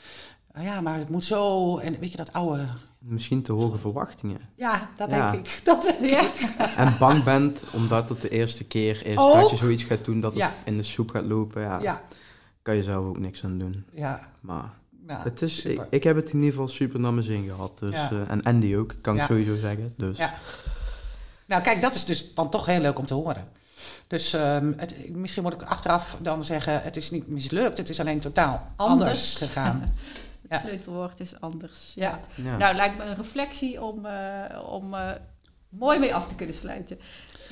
Ah 0.53 0.63
Ja, 0.63 0.81
maar 0.81 0.97
het 0.97 1.09
moet 1.09 1.25
zo. 1.25 1.77
En 1.77 1.99
weet 1.99 2.11
je 2.11 2.17
dat 2.17 2.33
oude. 2.33 2.65
Misschien 2.99 3.41
te 3.41 3.51
hoge 3.51 3.77
verwachtingen. 3.77 4.39
Ja, 4.55 4.89
dat 4.97 5.11
Ja. 5.11 5.31
denk 5.31 5.47
ik. 5.47 5.61
Dat 5.63 5.81
denk 5.99 6.11
Ja. 6.11 6.21
ik. 6.21 6.49
En 6.77 6.95
bang 6.99 7.23
bent 7.23 7.59
omdat 7.71 8.09
het 8.09 8.21
de 8.21 8.29
eerste 8.29 8.63
keer 8.63 9.05
is 9.05 9.17
Ook. 9.17 9.33
dat 9.33 9.49
je 9.49 9.55
zoiets 9.55 9.83
gaat 9.83 10.05
doen, 10.05 10.19
dat 10.21 10.31
het 10.31 10.41
Ja. 10.41 10.51
in 10.65 10.77
de 10.77 10.83
soep 10.83 11.09
gaat 11.09 11.25
lopen. 11.25 11.61
Ja, 11.61 11.79
Ja, 11.81 12.01
kan 12.61 12.75
je 12.75 12.83
zelf 12.83 13.05
ook 13.05 13.19
niks 13.19 13.43
aan 13.43 13.57
doen. 13.57 13.85
ja. 13.91 14.29
Maar 14.39 14.69
ja 15.07 15.21
het 15.23 15.41
is, 15.41 15.65
ik, 15.89 16.03
heb 16.03 16.15
het 16.15 16.27
in 16.29 16.35
ieder 16.35 16.49
geval 16.51 16.67
super 16.67 16.99
naar 16.99 17.13
mijn 17.13 17.25
zin 17.25 17.47
gehad. 17.47 17.79
Dus, 17.79 17.95
Ja. 17.95 18.09
eh, 18.11 18.17
en 18.29 18.43
Andy 18.43 18.75
ook, 18.75 18.95
kan 19.01 19.15
Ja. 19.15 19.21
ik 19.21 19.27
sowieso 19.27 19.55
zeggen. 19.55 19.93
Dus. 19.97 20.17
Ja. 20.17 20.33
Nou, 21.45 21.61
kijk, 21.63 21.81
dat 21.81 21.95
is 21.95 22.05
dus 22.05 22.33
dan 22.33 22.49
toch 22.49 22.65
heel 22.65 22.79
leuk 22.81 22.99
om 22.99 23.05
te 23.05 23.13
horen. 23.13 23.47
Dus 24.07 24.33
ehm, 24.33 24.73
het, 24.77 25.15
misschien 25.15 25.43
moet 25.43 25.53
ik 25.53 25.63
achteraf 25.63 26.17
dan 26.21 26.43
zeggen: 26.43 26.81
het 26.81 26.95
is 26.95 27.11
niet 27.11 27.27
mislukt, 27.27 27.77
het 27.77 27.89
is 27.89 27.99
alleen 27.99 28.19
totaal 28.19 28.67
anders, 28.75 28.99
Anders. 29.09 29.35
gegaan. 29.35 29.81
Het 30.51 30.61
Ja. 30.61 30.67
sleutelwoord 30.67 31.19
is 31.19 31.39
anders. 31.39 31.91
Ja. 31.95 32.19
Nou, 32.35 32.75
lijkt 32.75 32.97
me 32.97 33.03
een 33.03 33.15
reflectie 33.15 33.81
om, 33.83 34.05
eh, 34.05 34.63
om 34.69 34.93
eh, 34.93 35.09
mooi 35.69 35.99
mee 35.99 36.15
af 36.15 36.27
te 36.27 36.35
kunnen 36.35 36.55
sluiten. 36.55 36.99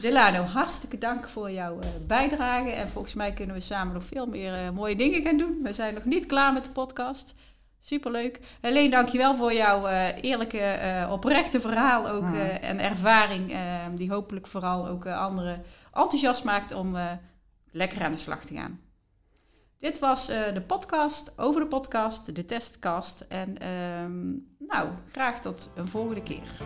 Delano, 0.01 0.41
hartstikke 0.43 0.97
dank 0.97 1.29
voor 1.29 1.51
jouw 1.51 1.79
eh, 1.79 1.87
bijdrage. 2.07 2.69
En 2.69 2.89
volgens 2.89 3.13
mij 3.13 3.33
kunnen 3.33 3.55
we 3.55 3.61
samen 3.61 3.93
nog 3.93 4.03
veel 4.03 4.25
meer 4.25 4.73
mooie 4.73 4.95
dingen 4.95 5.21
gaan 5.21 5.37
doen. 5.37 5.59
We 5.63 5.73
zijn 5.73 5.93
nog 5.93 6.05
niet 6.05 6.25
klaar 6.25 6.53
met 6.53 6.63
de 6.63 6.69
podcast. 6.71 7.35
Superleuk. 7.81 8.39
Helene, 8.61 8.89
dankjewel 8.89 9.35
voor 9.35 9.53
jouw 9.53 9.87
eh, 9.87 10.23
eerlijke, 10.23 10.59
eh, 10.59 11.11
oprechte 11.11 11.59
verhaal 11.59 12.09
ook, 12.09 12.23
Mm. 12.23 12.33
eh, 12.35 12.69
en 12.69 12.79
ervaring. 12.79 13.55
die 13.95 14.11
hopelijk 14.11 14.47
vooral 14.47 14.87
ook 14.87 15.05
anderen 15.07 15.63
enthousiast 15.93 16.43
maakt 16.43 16.73
om 16.73 16.95
eh, 16.95 17.11
lekker 17.71 18.03
aan 18.03 18.11
de 18.11 18.17
slag 18.17 18.43
te 18.45 18.53
gaan. 18.55 18.79
Dit 19.79 19.99
was 19.99 20.29
eh, 20.29 20.53
de 20.53 20.61
podcast 20.61 21.33
over 21.37 21.61
de 21.61 21.67
podcast, 21.67 22.35
de 22.35 22.45
testcast. 22.45 23.25
En 23.27 23.57
ehm, 23.57 24.27
nou, 24.57 24.89
graag 25.11 25.41
tot 25.41 25.69
een 25.75 25.87
volgende 25.87 26.23
keer. 26.23 26.57